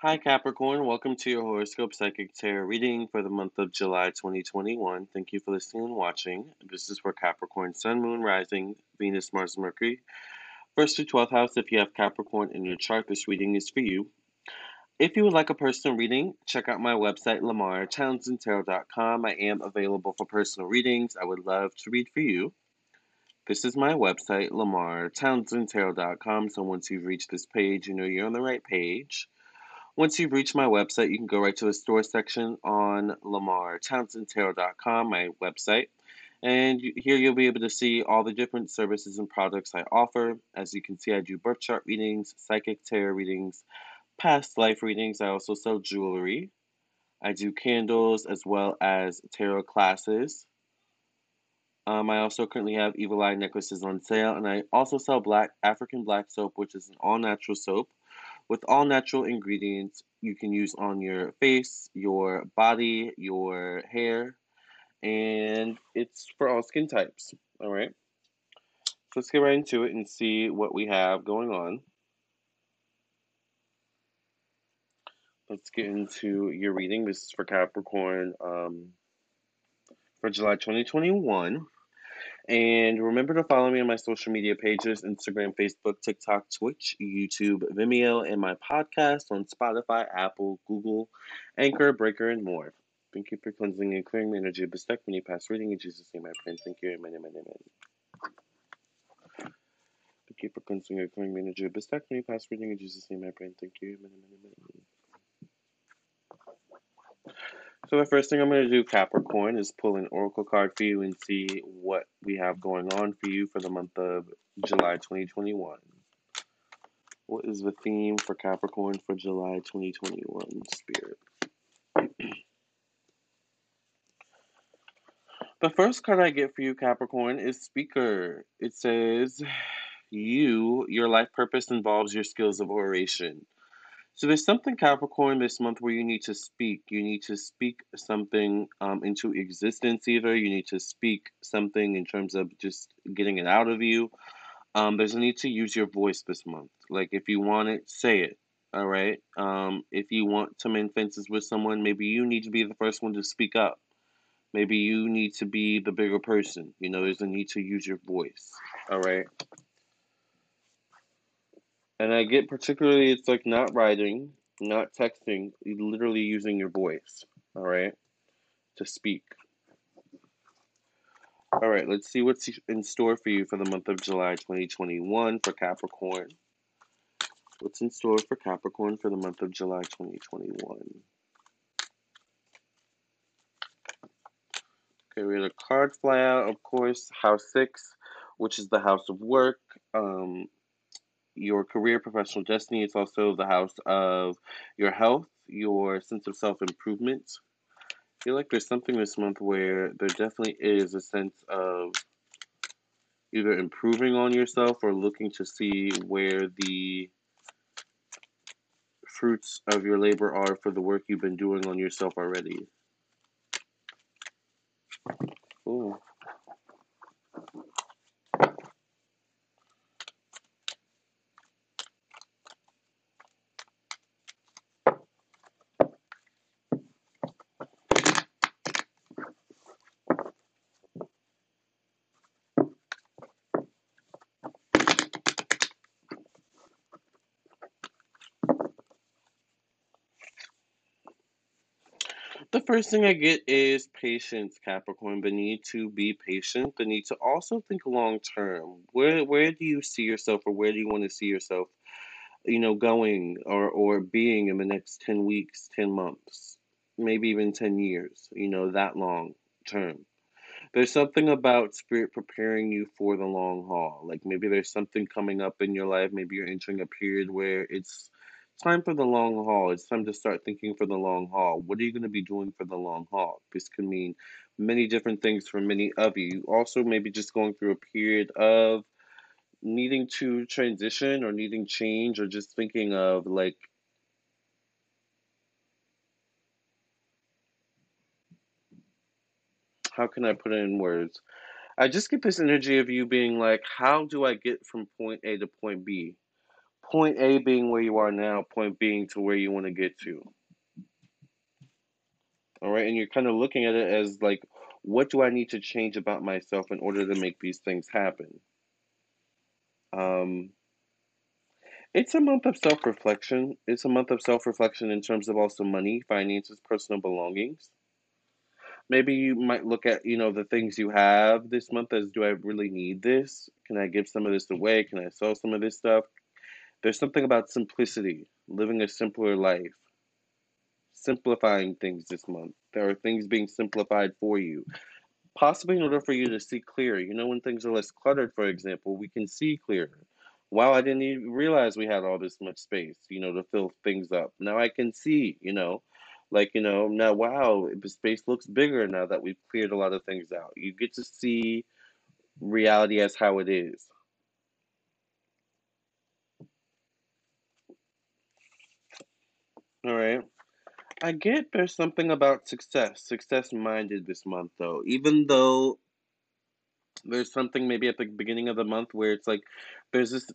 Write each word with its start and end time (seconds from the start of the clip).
Hi, 0.00 0.18
Capricorn. 0.18 0.84
Welcome 0.84 1.16
to 1.16 1.30
your 1.30 1.40
horoscope 1.40 1.94
psychic 1.94 2.34
tarot 2.34 2.66
reading 2.66 3.08
for 3.08 3.22
the 3.22 3.30
month 3.30 3.56
of 3.56 3.72
July 3.72 4.10
2021. 4.10 5.06
Thank 5.06 5.32
you 5.32 5.40
for 5.40 5.52
listening 5.52 5.84
and 5.84 5.96
watching. 5.96 6.52
This 6.70 6.90
is 6.90 6.98
for 6.98 7.14
Capricorn, 7.14 7.72
Sun, 7.72 8.02
Moon, 8.02 8.20
Rising, 8.20 8.76
Venus, 8.98 9.32
Mars, 9.32 9.56
Mercury. 9.56 10.00
First 10.76 10.96
to 10.96 11.06
12th 11.06 11.30
house, 11.30 11.56
if 11.56 11.72
you 11.72 11.78
have 11.78 11.94
Capricorn 11.94 12.50
in 12.52 12.66
your 12.66 12.76
chart, 12.76 13.06
this 13.08 13.26
reading 13.26 13.54
is 13.54 13.70
for 13.70 13.80
you. 13.80 14.10
If 14.98 15.16
you 15.16 15.24
would 15.24 15.32
like 15.32 15.48
a 15.48 15.54
personal 15.54 15.96
reading, 15.96 16.34
check 16.44 16.68
out 16.68 16.78
my 16.78 16.92
website, 16.92 17.40
lamartownsendtarot.com. 17.40 19.24
I 19.24 19.32
am 19.32 19.62
available 19.62 20.14
for 20.18 20.26
personal 20.26 20.68
readings. 20.68 21.16
I 21.18 21.24
would 21.24 21.46
love 21.46 21.74
to 21.84 21.90
read 21.90 22.08
for 22.12 22.20
you. 22.20 22.52
This 23.46 23.64
is 23.64 23.74
my 23.74 23.94
website, 23.94 24.50
lamartownsendtarot.com. 24.50 26.50
So 26.50 26.62
once 26.64 26.90
you've 26.90 27.06
reached 27.06 27.30
this 27.30 27.46
page, 27.46 27.88
you 27.88 27.94
know 27.94 28.04
you're 28.04 28.26
on 28.26 28.34
the 28.34 28.42
right 28.42 28.62
page. 28.62 29.26
Once 29.96 30.18
you've 30.18 30.32
reached 30.32 30.54
my 30.54 30.66
website, 30.66 31.10
you 31.10 31.16
can 31.16 31.26
go 31.26 31.38
right 31.38 31.56
to 31.56 31.64
the 31.64 31.72
store 31.72 32.02
section 32.02 32.58
on 32.62 33.16
lamartownsendtarot.com, 33.24 35.08
my 35.08 35.30
website. 35.42 35.86
And 36.42 36.82
here 36.96 37.16
you'll 37.16 37.34
be 37.34 37.46
able 37.46 37.60
to 37.60 37.70
see 37.70 38.02
all 38.02 38.22
the 38.22 38.34
different 38.34 38.70
services 38.70 39.18
and 39.18 39.26
products 39.26 39.70
I 39.74 39.84
offer. 39.90 40.38
As 40.54 40.74
you 40.74 40.82
can 40.82 40.98
see, 40.98 41.14
I 41.14 41.20
do 41.20 41.38
birth 41.38 41.60
chart 41.60 41.82
readings, 41.86 42.34
psychic 42.36 42.84
tarot 42.84 43.14
readings, 43.14 43.64
past 44.20 44.58
life 44.58 44.82
readings. 44.82 45.22
I 45.22 45.28
also 45.28 45.54
sell 45.54 45.78
jewelry. 45.78 46.50
I 47.24 47.32
do 47.32 47.52
candles 47.52 48.26
as 48.26 48.42
well 48.44 48.76
as 48.82 49.22
tarot 49.32 49.62
classes. 49.62 50.44
Um, 51.86 52.10
I 52.10 52.18
also 52.18 52.46
currently 52.46 52.74
have 52.74 52.96
evil 52.96 53.22
eye 53.22 53.34
necklaces 53.34 53.82
on 53.82 54.02
sale, 54.02 54.34
and 54.34 54.46
I 54.46 54.64
also 54.74 54.98
sell 54.98 55.20
black 55.20 55.52
African 55.62 56.04
black 56.04 56.26
soap, 56.28 56.52
which 56.56 56.74
is 56.74 56.90
an 56.90 56.96
all 57.00 57.18
natural 57.18 57.54
soap 57.54 57.88
with 58.48 58.60
all 58.68 58.84
natural 58.84 59.24
ingredients 59.24 60.02
you 60.20 60.36
can 60.36 60.52
use 60.52 60.74
on 60.76 61.00
your 61.00 61.32
face, 61.40 61.90
your 61.94 62.44
body, 62.56 63.12
your 63.16 63.82
hair, 63.90 64.36
and 65.02 65.78
it's 65.94 66.26
for 66.38 66.48
all 66.48 66.62
skin 66.62 66.88
types. 66.88 67.34
All 67.60 67.72
right. 67.72 67.90
So 69.14 69.20
let's 69.20 69.30
get 69.30 69.38
right 69.38 69.54
into 69.54 69.84
it 69.84 69.92
and 69.92 70.08
see 70.08 70.50
what 70.50 70.74
we 70.74 70.86
have 70.86 71.24
going 71.24 71.50
on. 71.50 71.80
Let's 75.48 75.70
get 75.70 75.86
into 75.86 76.50
your 76.50 76.72
reading. 76.72 77.04
This 77.04 77.18
is 77.18 77.30
for 77.34 77.44
Capricorn 77.44 78.34
um, 78.44 78.88
for 80.20 80.28
July 80.28 80.56
2021. 80.56 81.66
And 82.48 83.02
remember 83.02 83.34
to 83.34 83.44
follow 83.44 83.70
me 83.70 83.80
on 83.80 83.88
my 83.88 83.96
social 83.96 84.32
media 84.32 84.54
pages 84.54 85.02
Instagram, 85.02 85.52
Facebook, 85.58 86.00
TikTok, 86.00 86.46
Twitch, 86.50 86.96
YouTube, 87.02 87.64
Vimeo, 87.74 88.30
and 88.30 88.40
my 88.40 88.54
podcast 88.54 89.32
on 89.32 89.46
Spotify, 89.46 90.06
Apple, 90.16 90.60
Google, 90.68 91.08
Anchor, 91.58 91.92
Breaker, 91.92 92.30
and 92.30 92.44
more. 92.44 92.72
Thank 93.12 93.32
you 93.32 93.38
for 93.42 93.50
cleansing 93.50 93.94
and 93.94 94.04
clearing 94.04 94.30
my 94.30 94.36
energy 94.36 94.62
of 94.62 94.72
many 95.08 95.20
past 95.22 95.50
reading. 95.50 95.72
In 95.72 95.78
Jesus' 95.78 96.08
name 96.14 96.26
I 96.26 96.32
pray. 96.44 96.56
Thank 96.64 96.76
you. 96.82 96.90
Amen, 96.90 97.14
amen, 97.16 97.32
amen. 97.32 97.44
Thank 100.28 100.42
you 100.42 100.50
for 100.54 100.60
cleansing 100.60 101.00
and 101.00 101.10
clearing 101.12 101.34
my 101.34 101.40
energy 101.40 101.64
of 101.64 101.74
many 102.10 102.22
past 102.22 102.46
reading. 102.50 102.70
In 102.70 102.78
Jesus' 102.78 103.06
name 103.10 103.24
I 103.26 103.30
pray. 103.34 103.50
Thank 103.60 103.74
you. 103.80 103.96
Amen, 103.98 104.10
amen, 104.28 104.52
amen. 107.26 107.55
So 107.88 107.98
the 107.98 108.06
first 108.06 108.30
thing 108.30 108.40
I'm 108.40 108.48
going 108.48 108.64
to 108.64 108.68
do, 108.68 108.82
Capricorn, 108.82 109.56
is 109.56 109.70
pull 109.70 109.94
an 109.94 110.08
oracle 110.10 110.42
card 110.42 110.72
for 110.76 110.82
you 110.82 111.02
and 111.02 111.14
see 111.24 111.62
what 111.64 112.04
we 112.24 112.36
have 112.36 112.60
going 112.60 112.92
on 112.92 113.12
for 113.12 113.30
you 113.30 113.46
for 113.46 113.60
the 113.60 113.70
month 113.70 113.96
of 113.96 114.26
July 114.64 114.96
2021. 114.96 115.78
What 117.26 117.44
is 117.44 117.60
the 117.60 117.74
theme 117.84 118.18
for 118.18 118.34
Capricorn 118.34 118.94
for 119.06 119.14
July 119.14 119.60
2021, 119.64 120.62
Spirit? 120.74 121.18
the 125.60 125.70
first 125.70 126.02
card 126.02 126.18
I 126.18 126.30
get 126.30 126.56
for 126.56 126.62
you, 126.62 126.74
Capricorn, 126.74 127.38
is 127.38 127.62
Speaker. 127.62 128.44
It 128.58 128.74
says, 128.74 129.40
You, 130.10 130.86
your 130.88 131.08
life 131.08 131.28
purpose 131.32 131.70
involves 131.70 132.12
your 132.12 132.24
skills 132.24 132.58
of 132.58 132.68
oration. 132.68 133.46
So 134.16 134.26
there's 134.26 134.46
something 134.46 134.76
Capricorn 134.76 135.38
this 135.38 135.60
month 135.60 135.82
where 135.82 135.92
you 135.92 136.02
need 136.02 136.22
to 136.22 136.34
speak. 136.34 136.84
You 136.88 137.02
need 137.02 137.24
to 137.24 137.36
speak 137.36 137.80
something 137.94 138.66
um, 138.80 139.04
into 139.04 139.34
existence. 139.34 140.08
Either 140.08 140.34
you 140.34 140.48
need 140.48 140.68
to 140.68 140.80
speak 140.80 141.28
something 141.42 141.96
in 141.96 142.06
terms 142.06 142.34
of 142.34 142.50
just 142.58 142.94
getting 143.14 143.36
it 143.36 143.46
out 143.46 143.68
of 143.68 143.82
you. 143.82 144.10
Um, 144.74 144.96
there's 144.96 145.14
a 145.14 145.18
need 145.18 145.36
to 145.38 145.50
use 145.50 145.76
your 145.76 145.86
voice 145.86 146.22
this 146.26 146.46
month. 146.46 146.70
Like 146.88 147.10
if 147.12 147.28
you 147.28 147.40
want 147.40 147.68
it, 147.68 147.90
say 147.90 148.20
it. 148.20 148.38
All 148.72 148.86
right. 148.86 149.18
Um, 149.36 149.82
if 149.92 150.10
you 150.10 150.24
want 150.24 150.58
to 150.60 150.70
mend 150.70 150.94
fences 150.94 151.26
with 151.28 151.44
someone, 151.44 151.82
maybe 151.82 152.06
you 152.06 152.26
need 152.26 152.44
to 152.44 152.50
be 152.50 152.64
the 152.64 152.74
first 152.74 153.02
one 153.02 153.12
to 153.14 153.22
speak 153.22 153.54
up. 153.54 153.78
Maybe 154.54 154.78
you 154.78 155.10
need 155.10 155.34
to 155.34 155.44
be 155.44 155.80
the 155.80 155.92
bigger 155.92 156.20
person. 156.20 156.72
You 156.80 156.88
know, 156.88 157.04
there's 157.04 157.20
a 157.20 157.26
need 157.26 157.48
to 157.50 157.60
use 157.60 157.86
your 157.86 157.98
voice. 158.06 158.50
All 158.90 159.00
right. 159.00 159.26
And 161.98 162.12
I 162.12 162.24
get 162.24 162.48
particularly, 162.48 163.10
it's 163.10 163.28
like 163.28 163.46
not 163.46 163.74
writing, 163.74 164.32
not 164.60 164.88
texting, 164.92 165.52
literally 165.64 166.20
using 166.20 166.58
your 166.58 166.68
voice, 166.68 167.24
all 167.54 167.62
right, 167.62 167.94
to 168.76 168.86
speak. 168.86 169.22
All 171.52 171.68
right, 171.68 171.88
let's 171.88 172.10
see 172.10 172.20
what's 172.20 172.50
in 172.68 172.82
store 172.82 173.16
for 173.16 173.30
you 173.30 173.46
for 173.46 173.56
the 173.56 173.70
month 173.70 173.88
of 173.88 174.02
July 174.02 174.34
2021 174.34 175.40
for 175.42 175.52
Capricorn. 175.52 176.28
What's 177.60 177.80
in 177.80 177.90
store 177.90 178.18
for 178.28 178.36
Capricorn 178.36 178.98
for 178.98 179.08
the 179.08 179.16
month 179.16 179.40
of 179.40 179.50
July 179.50 179.80
2021? 179.80 180.78
Okay, 185.18 185.26
we 185.26 185.34
had 185.34 185.44
a 185.44 185.50
card 185.66 185.96
fly 185.96 186.20
out, 186.20 186.50
of 186.50 186.62
course, 186.62 187.08
house 187.22 187.44
six, 187.50 187.94
which 188.36 188.58
is 188.58 188.68
the 188.68 188.80
house 188.80 189.08
of 189.08 189.18
work. 189.22 189.60
Um, 189.94 190.48
your 191.36 191.64
career, 191.64 192.00
professional 192.00 192.44
destiny. 192.44 192.82
It's 192.82 192.96
also 192.96 193.36
the 193.36 193.46
house 193.46 193.74
of 193.86 194.36
your 194.76 194.90
health, 194.90 195.26
your 195.46 196.00
sense 196.00 196.26
of 196.26 196.36
self 196.36 196.62
improvement. 196.62 197.30
I 198.08 198.18
feel 198.24 198.34
like 198.34 198.48
there's 198.50 198.66
something 198.66 198.96
this 198.96 199.18
month 199.18 199.40
where 199.40 199.92
there 199.98 200.08
definitely 200.08 200.56
is 200.58 200.94
a 200.94 201.00
sense 201.00 201.44
of 201.48 201.92
either 203.32 203.52
improving 203.52 204.14
on 204.14 204.32
yourself 204.32 204.78
or 204.82 204.94
looking 204.94 205.30
to 205.32 205.44
see 205.44 205.90
where 206.08 206.48
the 206.48 207.10
fruits 209.08 209.62
of 209.68 209.84
your 209.84 209.98
labor 209.98 210.34
are 210.34 210.56
for 210.56 210.72
the 210.72 210.80
work 210.80 211.02
you've 211.08 211.20
been 211.20 211.36
doing 211.36 211.66
on 211.66 211.78
yourself 211.78 212.14
already. 212.16 212.58
Ooh. 215.68 215.96
The 242.56 242.62
first 242.62 242.88
thing 242.88 243.04
I 243.04 243.12
get 243.12 243.42
is 243.46 243.86
patience, 244.00 244.58
Capricorn. 244.64 245.20
The 245.20 245.30
need 245.30 245.60
to 245.72 245.90
be 245.90 246.14
patient. 246.14 246.72
The 246.78 246.86
need 246.86 247.04
to 247.08 247.16
also 247.16 247.62
think 247.68 247.82
long 247.84 248.18
term. 248.20 248.78
Where 248.92 249.22
where 249.26 249.52
do 249.52 249.66
you 249.66 249.82
see 249.82 250.04
yourself, 250.04 250.40
or 250.46 250.54
where 250.54 250.72
do 250.72 250.78
you 250.78 250.88
want 250.88 251.02
to 251.02 251.10
see 251.10 251.26
yourself? 251.26 251.68
You 252.46 252.58
know, 252.58 252.72
going 252.72 253.36
or 253.44 253.68
or 253.68 254.00
being 254.00 254.48
in 254.48 254.56
the 254.56 254.64
next 254.64 255.02
ten 255.02 255.26
weeks, 255.26 255.68
ten 255.76 255.90
months, 255.90 256.56
maybe 256.96 257.28
even 257.28 257.52
ten 257.52 257.78
years. 257.78 258.26
You 258.32 258.48
know, 258.48 258.72
that 258.72 258.96
long 258.96 259.34
term. 259.68 260.06
There's 260.72 260.92
something 260.92 261.28
about 261.28 261.74
spirit 261.74 262.14
preparing 262.14 262.72
you 262.72 262.86
for 262.96 263.18
the 263.18 263.26
long 263.26 263.66
haul. 263.66 264.06
Like 264.08 264.22
maybe 264.24 264.48
there's 264.48 264.72
something 264.72 265.06
coming 265.06 265.42
up 265.42 265.56
in 265.60 265.74
your 265.74 265.88
life. 265.88 266.08
Maybe 266.10 266.36
you're 266.36 266.48
entering 266.48 266.80
a 266.80 266.86
period 266.86 267.28
where 267.30 267.66
it's 267.68 268.08
time 268.62 268.82
for 268.82 268.94
the 268.94 269.04
long 269.04 269.34
haul. 269.36 269.70
It's 269.70 269.86
time 269.86 270.04
to 270.06 270.12
start 270.12 270.44
thinking 270.44 270.74
for 270.74 270.86
the 270.86 270.94
long 270.94 271.28
haul. 271.28 271.60
What 271.60 271.78
are 271.78 271.82
you 271.82 271.92
going 271.92 272.02
to 272.02 272.08
be 272.08 272.22
doing 272.22 272.52
for 272.56 272.64
the 272.64 272.76
long 272.76 273.06
haul? 273.10 273.42
This 273.52 273.68
could 273.68 273.84
mean 273.84 274.14
many 274.58 274.86
different 274.86 275.22
things 275.22 275.48
for 275.48 275.60
many 275.60 275.92
of 275.96 276.16
you. 276.16 276.44
Also, 276.48 276.82
maybe 276.82 277.10
just 277.10 277.34
going 277.34 277.54
through 277.54 277.72
a 277.72 277.92
period 277.92 278.30
of 278.36 278.84
needing 279.62 280.08
to 280.18 280.46
transition 280.46 281.24
or 281.24 281.32
needing 281.32 281.66
change 281.66 282.20
or 282.20 282.26
just 282.26 282.54
thinking 282.54 282.92
of 282.94 283.26
like 283.26 283.56
how 289.92 290.06
can 290.06 290.24
I 290.24 290.34
put 290.34 290.52
it 290.52 290.58
in 290.58 290.78
words? 290.78 291.20
I 291.78 291.88
just 291.88 292.10
get 292.10 292.22
this 292.22 292.40
energy 292.40 292.78
of 292.78 292.90
you 292.90 293.06
being 293.06 293.38
like, 293.38 293.62
how 293.78 294.06
do 294.06 294.24
I 294.24 294.34
get 294.34 294.64
from 294.66 294.86
point 294.98 295.20
A 295.24 295.38
to 295.38 295.46
point 295.46 295.84
B? 295.84 296.14
Point 296.90 297.18
A 297.18 297.38
being 297.38 297.70
where 297.70 297.82
you 297.82 297.98
are 297.98 298.12
now, 298.12 298.42
point 298.42 298.78
B 298.78 299.06
to 299.12 299.20
where 299.20 299.36
you 299.36 299.50
want 299.50 299.66
to 299.66 299.72
get 299.72 299.98
to. 300.00 300.22
All 302.62 302.70
right, 302.70 302.86
and 302.86 302.96
you're 302.96 303.06
kind 303.06 303.26
of 303.26 303.34
looking 303.34 303.64
at 303.64 303.74
it 303.74 303.92
as 303.92 304.20
like, 304.22 304.42
what 304.82 305.10
do 305.10 305.22
I 305.22 305.30
need 305.30 305.50
to 305.50 305.60
change 305.60 305.96
about 305.96 306.22
myself 306.22 306.66
in 306.70 306.80
order 306.80 307.06
to 307.06 307.20
make 307.20 307.38
these 307.40 307.58
things 307.58 307.86
happen? 307.92 308.40
Um, 309.96 310.50
it's 311.92 312.14
a 312.14 312.20
month 312.20 312.46
of 312.46 312.56
self 312.56 312.84
reflection. 312.84 313.56
It's 313.66 313.84
a 313.84 313.88
month 313.88 314.10
of 314.10 314.22
self 314.22 314.46
reflection 314.46 314.90
in 314.90 315.00
terms 315.00 315.28
of 315.28 315.36
also 315.36 315.64
money, 315.64 316.02
finances, 316.08 316.60
personal 316.68 317.00
belongings. 317.00 317.70
Maybe 318.88 319.14
you 319.14 319.34
might 319.34 319.66
look 319.66 319.84
at, 319.84 320.06
you 320.06 320.16
know, 320.16 320.30
the 320.30 320.44
things 320.44 320.78
you 320.78 320.90
have 320.90 321.50
this 321.50 321.72
month 321.72 321.92
as 321.92 322.10
do 322.12 322.22
I 322.22 322.28
really 322.28 322.70
need 322.70 323.02
this? 323.02 323.50
Can 323.66 323.76
I 323.76 323.88
give 323.88 324.08
some 324.08 324.26
of 324.26 324.32
this 324.32 324.48
away? 324.50 324.84
Can 324.84 325.00
I 325.00 325.08
sell 325.08 325.34
some 325.34 325.52
of 325.52 325.60
this 325.60 325.76
stuff? 325.76 326.04
There's 326.82 326.98
something 326.98 327.24
about 327.24 327.50
simplicity, 327.50 328.26
living 328.48 328.82
a 328.82 328.88
simpler 328.88 329.36
life, 329.36 329.74
simplifying 330.94 331.74
things 331.76 332.04
this 332.08 332.22
month. 332.28 332.52
There 332.74 332.88
are 332.88 332.94
things 332.94 333.26
being 333.26 333.48
simplified 333.48 334.12
for 334.20 334.38
you, 334.38 334.64
possibly 335.38 335.76
in 335.76 335.82
order 335.82 336.00
for 336.00 336.12
you 336.12 336.26
to 336.28 336.40
see 336.40 336.60
clearer. 336.60 337.00
You 337.00 337.14
know, 337.14 337.26
when 337.26 337.40
things 337.40 337.64
are 337.64 337.72
less 337.72 337.90
cluttered, 337.90 338.32
for 338.34 338.46
example, 338.46 338.96
we 338.96 339.08
can 339.08 339.26
see 339.26 339.60
clearer. 339.64 339.98
Wow, 340.50 340.72
I 340.72 340.80
didn't 340.80 341.02
even 341.02 341.30
realize 341.32 341.76
we 341.76 341.86
had 341.86 342.04
all 342.04 342.18
this 342.18 342.36
much 342.40 342.58
space, 342.58 342.98
you 343.10 343.20
know, 343.20 343.32
to 343.32 343.42
fill 343.50 343.72
things 343.82 344.12
up. 344.12 344.32
Now 344.38 344.58
I 344.58 344.68
can 344.68 344.92
see, 344.92 345.38
you 345.40 345.52
know, 345.52 345.82
like, 346.30 346.50
you 346.54 346.60
know, 346.60 346.88
now, 346.88 347.14
wow, 347.14 347.68
the 347.80 347.88
space 347.88 348.22
looks 348.26 348.46
bigger 348.46 348.86
now 348.86 349.06
that 349.06 349.22
we've 349.22 349.40
cleared 349.50 349.72
a 349.72 349.76
lot 349.76 349.92
of 349.92 350.04
things 350.04 350.28
out. 350.32 350.52
You 350.56 350.72
get 350.74 350.94
to 350.94 351.04
see 351.04 351.64
reality 352.40 353.00
as 353.00 353.16
how 353.16 353.38
it 353.38 353.48
is. 353.48 353.86
All 359.86 359.94
right. 359.94 360.22
I 361.02 361.12
get 361.12 361.52
there's 361.52 361.76
something 361.76 362.10
about 362.10 362.48
success, 362.48 363.02
success 363.06 363.52
minded 363.52 364.06
this 364.06 364.26
month, 364.26 364.50
though. 364.58 364.82
Even 364.84 365.26
though 365.28 365.78
there's 367.04 367.32
something 367.32 367.68
maybe 367.68 367.86
at 367.86 367.96
the 367.96 368.06
beginning 368.06 368.48
of 368.48 368.56
the 368.56 368.64
month 368.64 368.88
where 368.92 369.12
it's 369.12 369.28
like 369.28 369.42
there's 369.92 370.10
this 370.10 370.28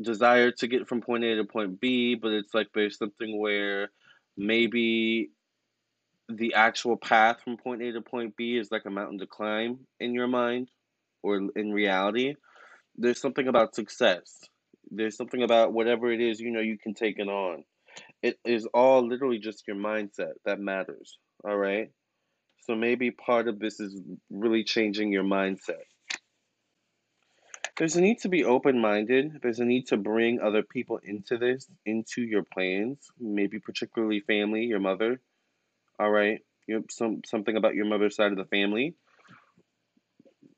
desire 0.00 0.52
to 0.52 0.66
get 0.66 0.88
from 0.88 1.02
point 1.02 1.24
A 1.24 1.36
to 1.36 1.44
point 1.44 1.80
B, 1.80 2.14
but 2.14 2.32
it's 2.32 2.54
like 2.54 2.68
there's 2.74 2.96
something 2.96 3.38
where 3.38 3.90
maybe 4.38 5.30
the 6.30 6.54
actual 6.54 6.96
path 6.96 7.42
from 7.44 7.58
point 7.58 7.82
A 7.82 7.92
to 7.92 8.00
point 8.00 8.36
B 8.36 8.56
is 8.56 8.70
like 8.70 8.86
a 8.86 8.90
mountain 8.90 9.18
to 9.18 9.26
climb 9.26 9.80
in 10.00 10.14
your 10.14 10.28
mind 10.28 10.68
or 11.22 11.42
in 11.56 11.72
reality. 11.72 12.36
There's 12.96 13.20
something 13.20 13.48
about 13.48 13.74
success. 13.74 14.40
There's 14.90 15.16
something 15.16 15.42
about 15.42 15.74
whatever 15.74 16.10
it 16.10 16.22
is 16.22 16.40
you 16.40 16.52
know 16.52 16.60
you 16.60 16.78
can 16.78 16.94
take 16.94 17.18
it 17.18 17.28
on. 17.28 17.64
It 18.24 18.38
is 18.42 18.64
all 18.72 19.06
literally 19.06 19.38
just 19.38 19.68
your 19.68 19.76
mindset 19.76 20.32
that 20.46 20.58
matters. 20.58 21.18
All 21.46 21.58
right. 21.58 21.90
So 22.62 22.74
maybe 22.74 23.10
part 23.10 23.48
of 23.48 23.58
this 23.58 23.80
is 23.80 24.00
really 24.30 24.64
changing 24.64 25.12
your 25.12 25.24
mindset. 25.24 25.84
There's 27.76 27.96
a 27.96 28.00
need 28.00 28.20
to 28.20 28.30
be 28.30 28.42
open 28.42 28.80
minded. 28.80 29.40
There's 29.42 29.60
a 29.60 29.66
need 29.66 29.88
to 29.88 29.98
bring 29.98 30.40
other 30.40 30.62
people 30.62 31.00
into 31.04 31.36
this, 31.36 31.66
into 31.84 32.22
your 32.22 32.44
plans, 32.44 32.96
maybe 33.20 33.58
particularly 33.58 34.20
family, 34.20 34.64
your 34.64 34.80
mother. 34.80 35.20
All 36.00 36.10
right. 36.10 36.40
You 36.66 36.82
some 36.90 37.20
something 37.26 37.58
about 37.58 37.74
your 37.74 37.84
mother's 37.84 38.16
side 38.16 38.32
of 38.32 38.38
the 38.38 38.46
family 38.46 38.94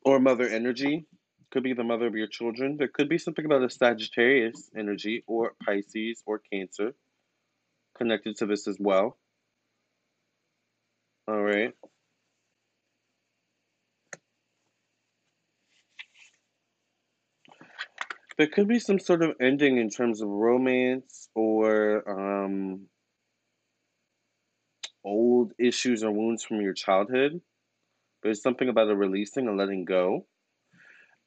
or 0.05 0.21
mother 0.21 0.47
energy. 0.47 1.05
Could 1.51 1.63
be 1.63 1.73
the 1.73 1.83
mother 1.83 2.07
of 2.07 2.15
your 2.15 2.27
children. 2.27 2.77
There 2.77 2.87
could 2.87 3.09
be 3.09 3.17
something 3.17 3.43
about 3.43 3.63
a 3.63 3.69
Sagittarius 3.69 4.69
energy 4.73 5.25
or 5.27 5.51
Pisces 5.65 6.23
or 6.25 6.39
Cancer 6.49 6.93
connected 7.97 8.37
to 8.37 8.45
this 8.45 8.67
as 8.67 8.77
well. 8.79 9.17
All 11.27 11.43
right. 11.43 11.73
There 18.37 18.47
could 18.47 18.67
be 18.67 18.79
some 18.79 18.99
sort 18.99 19.23
of 19.23 19.31
ending 19.41 19.77
in 19.77 19.89
terms 19.89 20.21
of 20.21 20.29
romance 20.29 21.27
or 21.33 22.07
um, 22.07 22.85
old 25.03 25.53
issues 25.59 26.03
or 26.03 26.11
wounds 26.11 26.43
from 26.43 26.61
your 26.61 26.73
childhood. 26.73 27.41
There's 28.21 28.41
something 28.41 28.69
about 28.69 28.89
a 28.89 28.95
releasing 28.95 29.47
and 29.47 29.57
letting 29.57 29.85
go. 29.85 30.27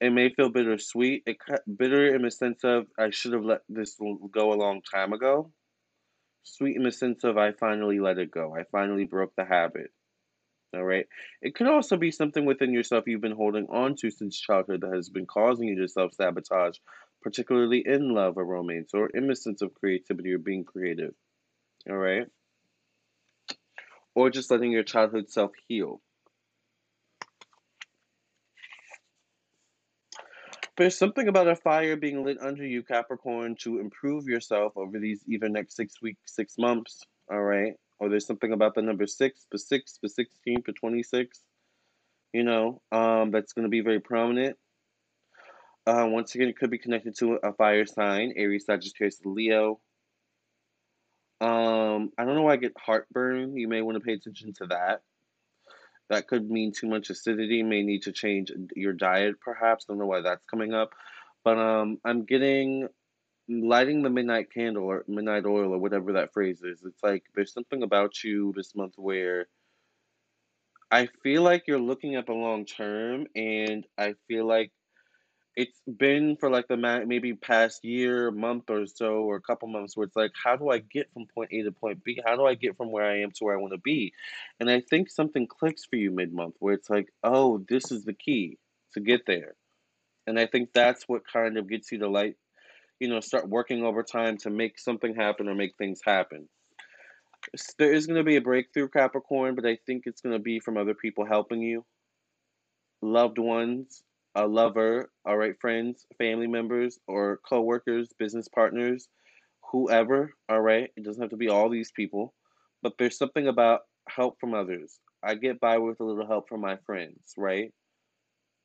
It 0.00 0.11
may 0.11 0.32
feel 0.32 0.50
bittersweet. 0.50 1.25
It 1.26 1.38
bitter 1.76 2.14
in 2.14 2.23
the 2.23 2.31
sense 2.31 2.61
of 2.64 2.87
I 2.99 3.11
should 3.11 3.32
have 3.32 3.44
let 3.44 3.61
this 3.69 3.96
go 4.32 4.52
a 4.52 4.55
long 4.55 4.81
time 4.94 5.12
ago. 5.12 5.52
Sweet 6.42 6.76
in 6.76 6.82
the 6.82 6.92
sense 6.92 7.25
of 7.25 7.38
I 7.38 7.52
finally 7.52 8.00
let 8.00 8.19
it 8.19 8.31
go. 8.31 8.54
I 8.54 8.64
finally 8.64 9.04
broke 9.04 9.34
the 9.37 9.44
habit. 9.44 9.92
All 10.75 10.84
right. 10.84 11.06
It 11.42 11.54
could 11.54 11.66
also 11.66 11.96
be 11.96 12.10
something 12.10 12.44
within 12.44 12.72
yourself 12.72 13.04
you've 13.06 13.20
been 13.20 13.32
holding 13.32 13.66
on 13.69 13.96
to 13.96 14.10
since 14.10 14.38
childhood 14.38 14.82
that 14.82 14.94
has 14.94 15.08
been 15.08 15.26
causing 15.26 15.69
you 15.69 15.81
to 15.81 15.88
self 15.88 16.14
sabotage, 16.14 16.78
particularly 17.22 17.82
in 17.84 18.14
love 18.14 18.37
or 18.37 18.44
romance 18.44 18.92
or 18.94 19.08
in 19.08 19.26
the 19.26 19.34
sense 19.34 19.62
of 19.62 19.75
creativity 19.75 20.32
or 20.32 20.38
being 20.38 20.64
creative. 20.64 21.14
All 21.88 21.96
right. 21.96 22.26
Or 24.14 24.31
just 24.31 24.50
letting 24.50 24.72
your 24.72 24.84
childhood 24.84 25.28
self 25.28 25.52
heal. 25.66 26.00
There's 30.81 30.99
something 30.99 31.29
about 31.29 31.47
a 31.47 31.55
fire 31.55 31.97
being 31.97 32.25
lit 32.25 32.38
under 32.41 32.67
you, 32.67 32.82
Capricorn, 32.82 33.55
to 33.61 33.79
improve 33.79 34.27
yourself 34.27 34.73
over 34.77 34.99
these 34.99 35.23
even 35.29 35.53
next 35.53 35.77
six 35.77 36.03
weeks, 36.03 36.35
six 36.35 36.56
months. 36.59 37.05
All 37.31 37.43
right 37.43 37.75
or 38.00 38.09
there's 38.09 38.27
something 38.27 38.53
about 38.53 38.75
the 38.75 38.82
number 38.82 39.06
six, 39.06 39.47
the 39.53 39.59
six, 39.59 39.99
the 40.03 40.09
16, 40.09 40.62
the 40.67 40.73
26, 40.73 41.38
you 42.32 42.43
know, 42.43 42.81
um, 42.91 43.31
that's 43.31 43.53
going 43.53 43.65
to 43.65 43.69
be 43.69 43.82
very 43.82 44.00
prominent. 44.00 44.56
Uh, 45.87 46.06
once 46.09 46.35
again, 46.35 46.49
it 46.49 46.56
could 46.59 46.71
be 46.71 46.79
connected 46.79 47.17
to 47.19 47.35
a 47.43 47.53
fire 47.53 47.85
sign, 47.85 48.33
Aries, 48.37 48.65
Sagittarius, 48.65 49.21
Leo. 49.25 49.81
Um, 51.41 52.11
I 52.19 52.25
don't 52.25 52.35
know 52.35 52.43
why 52.43 52.55
I 52.55 52.56
get 52.56 52.73
heartburn. 52.79 53.56
You 53.56 53.69
may 53.69 53.83
want 53.83 53.97
to 53.97 54.00
pay 54.00 54.15
attention 54.15 54.53
to 54.55 54.67
that. 54.67 55.03
That 56.11 56.29
could 56.29 56.51
mean 56.51 56.73
too 56.73 56.89
much 56.89 57.11
acidity. 57.11 57.62
May 57.62 57.83
need 57.83 58.03
to 58.03 58.12
change 58.12 58.53
your 58.77 58.93
diet, 58.93 59.41
perhaps. 59.41 59.87
Don't 59.87 59.99
know 59.99 60.07
why 60.07 60.21
that's 60.21 60.45
coming 60.47 60.75
up, 60.75 60.91
but 61.45 61.57
um, 61.59 61.99
I'm 62.05 62.25
getting 62.25 62.89
lighting 63.49 64.03
the 64.03 64.11
midnight 64.11 64.53
candle 64.53 64.85
or 64.85 65.05
midnight 65.09 65.47
oil 65.47 65.73
or 65.73 65.79
whatever 65.79 66.12
that 66.14 66.33
phrase 66.33 66.62
is. 66.62 66.83
It's 66.85 67.02
like 67.02 67.25
there's 67.35 67.52
something 67.52 67.83
about 67.83 68.23
you 68.23 68.52
this 68.57 68.75
month 68.75 68.95
where 68.97 69.49
I 70.90 71.09
feel 71.23 71.43
like 71.43 71.64
you're 71.67 71.79
looking 71.81 72.17
at 72.17 72.26
the 72.26 72.33
long 72.33 72.64
term, 72.67 73.26
and 73.37 73.87
I 73.97 74.14
feel 74.29 74.47
like 74.47 74.73
it's 75.57 75.80
been 75.99 76.37
for 76.37 76.49
like 76.50 76.69
the 76.69 76.76
maybe 76.76 77.35
past 77.35 77.85
year, 77.85 78.30
month 78.30 78.71
or 78.71 78.87
so, 78.87 79.23
or 79.23 79.37
a 79.37 79.40
couple 79.40 79.69
months 79.69 79.97
where 79.97 80.07
it's 80.07 80.16
like, 80.16 80.33
how 80.42 80.57
do 80.57 80.71
I 80.71 80.78
get 80.78 81.12
from 81.12 81.26
point 81.26 81.50
A 81.52 81.62
to 81.62 81.73
point 81.73 82.04
B? 82.04 82.21
How 82.25 82.37
do 82.37 82.47
I 82.47 82.54
get 82.54 82.76
from 82.76 82.92
where 82.92 83.04
I 83.04 83.21
am 83.21 83.33
to 83.33 83.45
where 83.45 83.54
I 83.54 83.61
want 83.61 83.73
to 83.73 83.78
be? 83.78 84.12
And 84.61 84.71
I 84.71 84.80
think 84.80 85.11
something 85.11 85.47
clicks 85.47 85.85
for 85.85 85.97
you 85.97 86.11
mid 86.11 86.33
month 86.33 86.54
where 86.61 86.75
it's 86.75 86.88
like, 86.88 87.12
oh, 87.25 87.64
this 87.69 87.90
is 87.90 88.04
the 88.04 88.14
key 88.14 88.59
to 88.95 89.00
get 89.00 89.26
there. 89.26 89.54
And 90.26 90.38
I 90.38 90.47
think 90.47 90.71
that's 90.73 91.09
what 91.09 91.23
kind 91.30 91.59
of 91.59 91.69
gets 91.69 91.90
you 91.90 91.99
to 91.99 92.09
light 92.09 92.37
you 93.00 93.09
know, 93.09 93.21
start 93.21 93.49
working 93.49 93.83
overtime 93.83 94.37
to 94.37 94.50
make 94.50 94.78
something 94.78 95.14
happen 95.14 95.49
or 95.49 95.54
make 95.54 95.76
things 95.76 96.00
happen. 96.04 96.49
There 97.78 97.92
is 97.92 98.07
going 98.07 98.19
to 98.19 98.25
be 98.25 98.37
a 98.37 98.42
breakthrough, 98.42 98.88
Capricorn, 98.88 99.54
but 99.54 99.64
I 99.64 99.78
think 99.87 100.02
it's 100.04 100.21
going 100.21 100.35
to 100.35 100.38
be 100.38 100.61
from 100.61 100.76
other 100.76 100.92
people 100.92 101.25
helping 101.25 101.62
you, 101.62 101.85
loved 103.00 103.38
ones, 103.38 104.02
a 104.34 104.46
lover, 104.46 105.10
all 105.25 105.37
right, 105.37 105.54
friends, 105.60 106.06
family 106.18 106.46
members, 106.46 106.99
or 107.06 107.40
co 107.49 107.62
workers, 107.62 108.12
business 108.18 108.49
partners, 108.49 109.08
whoever, 109.72 110.32
all 110.49 110.60
right. 110.60 110.90
It 110.96 111.04
doesn't 111.04 111.22
have 111.22 111.30
to 111.30 111.37
be 111.37 111.49
all 111.49 111.68
these 111.68 111.92
people, 111.92 112.34
but 112.82 112.94
there's 112.99 113.18
something 113.18 113.49
about 113.49 113.80
help 114.08 114.38
from 114.40 114.54
others. 114.54 114.99
I 115.22 115.34
get 115.34 115.60
by 115.60 115.78
with 115.78 116.00
a 116.00 116.04
little 116.04 116.26
help 116.26 116.49
from 116.49 116.60
my 116.60 116.76
friends, 116.87 117.34
right? 117.37 117.72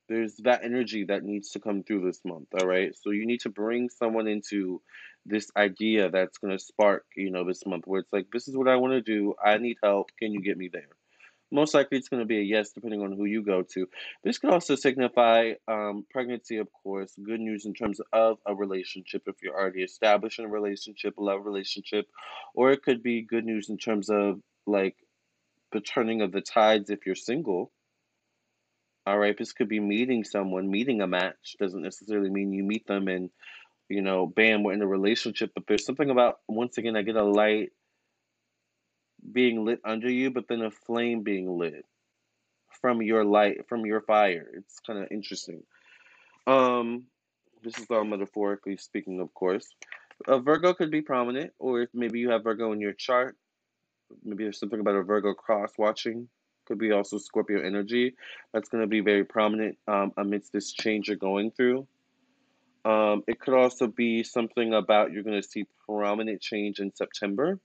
there's 0.07 0.35
that 0.37 0.63
energy 0.63 1.05
that 1.05 1.23
needs 1.23 1.51
to 1.51 1.59
come 1.59 1.83
through 1.83 2.05
this 2.05 2.21
month 2.25 2.47
all 2.59 2.67
right 2.67 2.93
so 2.95 3.11
you 3.11 3.25
need 3.25 3.39
to 3.39 3.49
bring 3.49 3.89
someone 3.89 4.27
into 4.27 4.81
this 5.25 5.49
idea 5.57 6.09
that's 6.09 6.37
going 6.37 6.55
to 6.55 6.63
spark 6.63 7.05
you 7.15 7.31
know 7.31 7.43
this 7.43 7.65
month 7.65 7.83
where 7.87 8.01
it's 8.01 8.13
like 8.13 8.27
this 8.31 8.47
is 8.47 8.55
what 8.55 8.67
i 8.67 8.75
want 8.75 8.93
to 8.93 9.01
do 9.01 9.33
i 9.43 9.57
need 9.57 9.77
help 9.83 10.09
can 10.19 10.31
you 10.31 10.41
get 10.41 10.57
me 10.57 10.69
there 10.71 10.89
most 11.51 11.73
likely 11.73 11.97
it's 11.97 12.09
going 12.09 12.21
to 12.21 12.25
be 12.25 12.39
a 12.39 12.43
yes 12.43 12.71
depending 12.71 13.01
on 13.01 13.11
who 13.11 13.25
you 13.25 13.43
go 13.43 13.63
to. 13.73 13.87
This 14.23 14.37
could 14.37 14.49
also 14.49 14.75
signify 14.75 15.53
um, 15.67 16.05
pregnancy 16.09 16.57
of 16.57 16.67
course 16.83 17.13
good 17.23 17.39
news 17.39 17.65
in 17.65 17.73
terms 17.73 18.01
of 18.11 18.39
a 18.45 18.55
relationship 18.55 19.23
if 19.27 19.35
you're 19.41 19.57
already 19.57 19.83
established 19.83 20.39
in 20.39 20.45
a 20.45 20.49
relationship 20.49 21.17
a 21.17 21.23
love 21.23 21.45
relationship 21.45 22.07
or 22.55 22.71
it 22.71 22.83
could 22.83 23.03
be 23.03 23.21
good 23.21 23.45
news 23.45 23.69
in 23.69 23.77
terms 23.77 24.09
of 24.09 24.39
like 24.65 24.95
the 25.71 25.81
turning 25.81 26.21
of 26.21 26.31
the 26.31 26.41
tides 26.41 26.89
if 26.89 27.05
you're 27.05 27.15
single. 27.15 27.71
All 29.07 29.19
right, 29.19 29.37
this 29.37 29.53
could 29.53 29.69
be 29.69 29.79
meeting 29.79 30.23
someone, 30.23 30.71
meeting 30.71 31.01
a 31.01 31.07
match 31.07 31.55
doesn't 31.59 31.81
necessarily 31.81 32.29
mean 32.29 32.53
you 32.53 32.63
meet 32.63 32.87
them 32.87 33.07
and 33.07 33.29
You 33.87 34.01
know, 34.01 34.25
bam, 34.25 34.63
we're 34.63 34.73
in 34.73 34.81
a 34.81 34.87
relationship, 34.87 35.51
but 35.53 35.65
there's 35.67 35.85
something 35.85 36.09
about 36.09 36.39
once 36.47 36.77
again 36.79 36.97
I 36.97 37.03
get 37.03 37.15
a 37.15 37.23
light 37.23 37.69
being 39.31 39.65
lit 39.65 39.79
under 39.83 40.09
you, 40.09 40.31
but 40.31 40.47
then 40.47 40.61
a 40.61 40.71
flame 40.71 41.21
being 41.21 41.57
lit 41.57 41.85
from 42.81 43.01
your 43.01 43.23
light, 43.23 43.67
from 43.67 43.85
your 43.85 44.01
fire. 44.01 44.47
It's 44.53 44.79
kind 44.79 44.99
of 44.99 45.07
interesting. 45.11 45.63
Um, 46.47 47.05
this 47.63 47.77
is 47.79 47.87
all 47.89 48.03
metaphorically 48.03 48.77
speaking, 48.77 49.19
of 49.19 49.33
course. 49.33 49.67
A 50.27 50.39
Virgo 50.39 50.73
could 50.73 50.91
be 50.91 51.01
prominent, 51.01 51.51
or 51.59 51.81
if 51.81 51.89
maybe 51.93 52.19
you 52.19 52.29
have 52.29 52.43
Virgo 52.43 52.71
in 52.71 52.79
your 52.79 52.93
chart, 52.93 53.35
maybe 54.23 54.43
there's 54.43 54.59
something 54.59 54.79
about 54.79 54.95
a 54.95 55.03
Virgo 55.03 55.33
cross 55.33 55.71
watching. 55.77 56.29
Could 56.67 56.79
be 56.79 56.91
also 56.91 57.17
Scorpio 57.17 57.61
energy. 57.61 58.15
That's 58.53 58.69
going 58.69 58.81
to 58.81 58.87
be 58.87 59.01
very 59.01 59.23
prominent 59.23 59.77
um, 59.87 60.13
amidst 60.17 60.51
this 60.51 60.71
change 60.71 61.07
you're 61.07 61.17
going 61.17 61.51
through. 61.51 61.87
Um, 62.85 63.23
it 63.27 63.39
could 63.39 63.55
also 63.55 63.87
be 63.87 64.23
something 64.23 64.73
about 64.73 65.11
you're 65.11 65.23
going 65.23 65.41
to 65.41 65.47
see 65.47 65.65
prominent 65.87 66.41
change 66.41 66.79
in 66.79 66.93
September 66.95 67.59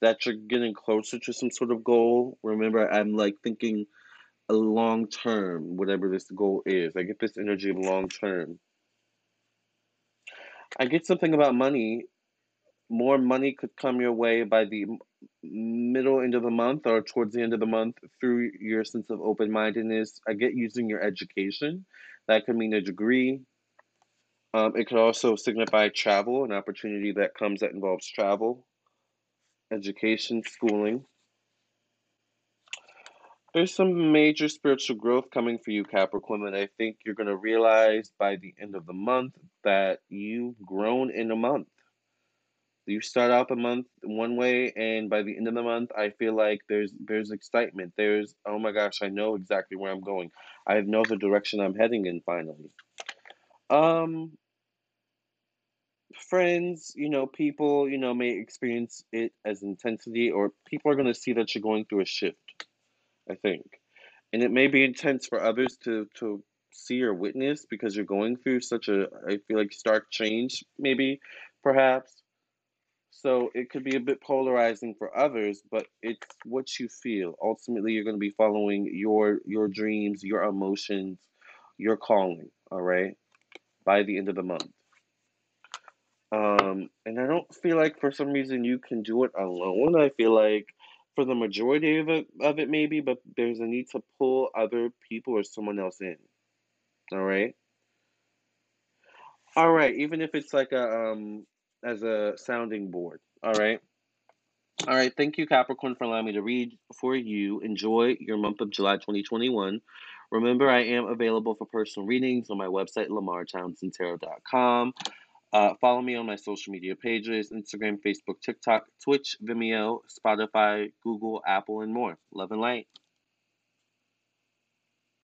that 0.00 0.24
you're 0.24 0.36
getting 0.36 0.74
closer 0.74 1.18
to 1.18 1.32
some 1.32 1.50
sort 1.50 1.70
of 1.70 1.84
goal. 1.84 2.38
Remember, 2.42 2.90
I'm 2.90 3.14
like 3.14 3.34
thinking 3.42 3.86
a 4.48 4.54
long 4.54 5.08
term, 5.08 5.76
whatever 5.76 6.08
this 6.08 6.26
goal 6.34 6.62
is. 6.64 6.94
I 6.96 7.02
get 7.02 7.18
this 7.20 7.36
energy 7.36 7.70
of 7.70 7.78
long 7.78 8.08
term. 8.08 8.58
I 10.78 10.86
get 10.86 11.06
something 11.06 11.34
about 11.34 11.54
money. 11.54 12.04
More 12.90 13.18
money 13.18 13.54
could 13.58 13.76
come 13.76 14.00
your 14.00 14.12
way 14.12 14.44
by 14.44 14.64
the 14.64 14.86
middle 15.42 16.20
end 16.20 16.34
of 16.34 16.42
the 16.42 16.50
month 16.50 16.86
or 16.86 17.02
towards 17.02 17.34
the 17.34 17.42
end 17.42 17.52
of 17.52 17.60
the 17.60 17.66
month 17.66 17.96
through 18.20 18.50
your 18.60 18.84
sense 18.84 19.10
of 19.10 19.20
open 19.20 19.50
mindedness. 19.50 20.20
I 20.26 20.34
get 20.34 20.54
using 20.54 20.88
your 20.88 21.02
education. 21.02 21.84
That 22.28 22.46
could 22.46 22.56
mean 22.56 22.72
a 22.72 22.80
degree. 22.80 23.40
Um, 24.54 24.72
it 24.76 24.88
could 24.88 24.98
also 24.98 25.36
signify 25.36 25.88
travel, 25.88 26.44
an 26.44 26.52
opportunity 26.52 27.12
that 27.12 27.34
comes 27.34 27.60
that 27.60 27.72
involves 27.72 28.06
travel, 28.10 28.66
education, 29.72 30.42
schooling. 30.44 31.04
There's 33.54 33.74
some 33.74 34.12
major 34.12 34.48
spiritual 34.48 34.96
growth 34.96 35.30
coming 35.32 35.58
for 35.58 35.70
you, 35.70 35.84
Capricorn, 35.84 36.46
and 36.46 36.54
I 36.54 36.68
think 36.78 36.98
you're 37.04 37.14
going 37.14 37.28
to 37.28 37.36
realize 37.36 38.12
by 38.18 38.36
the 38.36 38.54
end 38.60 38.74
of 38.76 38.86
the 38.86 38.92
month 38.92 39.34
that 39.64 40.00
you've 40.08 40.60
grown 40.64 41.10
in 41.10 41.30
a 41.30 41.36
month. 41.36 41.68
You 42.86 43.02
start 43.02 43.30
out 43.30 43.48
the 43.48 43.56
month 43.56 43.86
one 44.02 44.36
way, 44.36 44.72
and 44.74 45.10
by 45.10 45.22
the 45.22 45.36
end 45.36 45.46
of 45.46 45.54
the 45.54 45.62
month, 45.62 45.90
I 45.96 46.10
feel 46.10 46.34
like 46.34 46.60
there's 46.70 46.92
there's 46.98 47.30
excitement. 47.32 47.92
There's 47.98 48.34
oh 48.46 48.58
my 48.58 48.72
gosh, 48.72 49.00
I 49.02 49.08
know 49.08 49.34
exactly 49.34 49.76
where 49.76 49.92
I'm 49.92 50.00
going. 50.00 50.30
I 50.66 50.80
know 50.80 51.04
the 51.06 51.16
direction 51.16 51.60
I'm 51.60 51.74
heading 51.74 52.06
in 52.06 52.22
finally. 52.24 52.70
Um, 53.68 54.37
friends, 56.18 56.92
you 56.94 57.08
know, 57.08 57.26
people, 57.26 57.88
you 57.88 57.98
know, 57.98 58.14
may 58.14 58.30
experience 58.30 59.04
it 59.12 59.32
as 59.44 59.62
intensity, 59.62 60.30
or 60.30 60.52
people 60.66 60.90
are 60.90 60.94
going 60.94 61.12
to 61.12 61.14
see 61.14 61.34
that 61.34 61.54
you're 61.54 61.62
going 61.62 61.84
through 61.84 62.02
a 62.02 62.06
shift. 62.06 62.36
I 63.30 63.34
think, 63.34 63.64
and 64.32 64.42
it 64.42 64.50
may 64.50 64.68
be 64.68 64.84
intense 64.84 65.26
for 65.26 65.42
others 65.42 65.76
to 65.84 66.06
to 66.18 66.42
see 66.72 67.02
or 67.02 67.14
witness 67.14 67.66
because 67.68 67.94
you're 67.94 68.04
going 68.04 68.36
through 68.36 68.60
such 68.60 68.88
a 68.88 69.06
I 69.28 69.38
feel 69.46 69.58
like 69.58 69.72
stark 69.72 70.10
change, 70.10 70.64
maybe, 70.78 71.20
perhaps. 71.62 72.14
So 73.10 73.50
it 73.54 73.70
could 73.70 73.84
be 73.84 73.96
a 73.96 74.00
bit 74.00 74.22
polarizing 74.22 74.94
for 74.96 75.16
others, 75.16 75.60
but 75.70 75.86
it's 76.02 76.26
what 76.44 76.78
you 76.78 76.88
feel. 76.88 77.34
Ultimately, 77.42 77.92
you're 77.92 78.04
going 78.04 78.16
to 78.16 78.20
be 78.20 78.34
following 78.36 78.88
your 78.92 79.40
your 79.44 79.68
dreams, 79.68 80.22
your 80.22 80.44
emotions, 80.44 81.18
your 81.76 81.96
calling. 81.96 82.50
All 82.70 82.82
right, 82.82 83.16
by 83.84 84.04
the 84.04 84.18
end 84.18 84.28
of 84.28 84.36
the 84.36 84.42
month. 84.42 84.68
Um, 86.30 86.90
and 87.06 87.18
I 87.18 87.26
don't 87.26 87.52
feel 87.54 87.76
like 87.76 88.00
for 88.00 88.12
some 88.12 88.28
reason 88.28 88.64
you 88.64 88.78
can 88.78 89.02
do 89.02 89.24
it 89.24 89.32
alone. 89.38 90.00
I 90.00 90.10
feel 90.10 90.34
like 90.34 90.66
for 91.14 91.24
the 91.24 91.34
majority 91.34 91.98
of 91.98 92.08
it, 92.08 92.26
of 92.40 92.58
it 92.58 92.68
maybe, 92.68 93.00
but 93.00 93.18
there's 93.36 93.60
a 93.60 93.64
need 93.64 93.88
to 93.92 94.02
pull 94.18 94.50
other 94.56 94.90
people 95.08 95.34
or 95.34 95.42
someone 95.42 95.78
else 95.78 96.00
in. 96.00 96.16
All 97.12 97.24
right. 97.24 97.54
All 99.56 99.72
right. 99.72 99.94
Even 99.94 100.20
if 100.20 100.34
it's 100.34 100.52
like 100.52 100.72
a 100.72 101.10
um 101.10 101.46
as 101.84 102.02
a 102.02 102.34
sounding 102.36 102.90
board. 102.90 103.20
All 103.42 103.54
right. 103.54 103.80
All 104.86 104.94
right. 104.94 105.12
Thank 105.16 105.38
you, 105.38 105.46
Capricorn, 105.46 105.96
for 105.96 106.04
allowing 106.04 106.26
me 106.26 106.32
to 106.32 106.42
read 106.42 106.78
for 107.00 107.16
you. 107.16 107.60
Enjoy 107.60 108.16
your 108.20 108.36
month 108.36 108.60
of 108.60 108.70
July 108.70 108.96
2021. 108.96 109.80
Remember, 110.30 110.68
I 110.68 110.84
am 110.84 111.06
available 111.06 111.54
for 111.54 111.66
personal 111.66 112.06
readings 112.06 112.50
on 112.50 112.58
my 112.58 112.66
website, 112.66 113.08
lamartownsendtarot.com. 113.08 114.92
Uh, 115.52 115.74
follow 115.80 116.02
me 116.02 116.14
on 116.14 116.26
my 116.26 116.36
social 116.36 116.72
media 116.72 116.94
pages 116.94 117.52
Instagram, 117.52 117.96
Facebook, 118.04 118.40
TikTok, 118.42 118.84
Twitch, 119.02 119.36
Vimeo, 119.42 120.00
Spotify, 120.08 120.92
Google, 121.02 121.42
Apple, 121.46 121.80
and 121.80 121.92
more. 121.92 122.18
Love 122.34 122.52
and 122.52 122.60
light. 122.60 122.86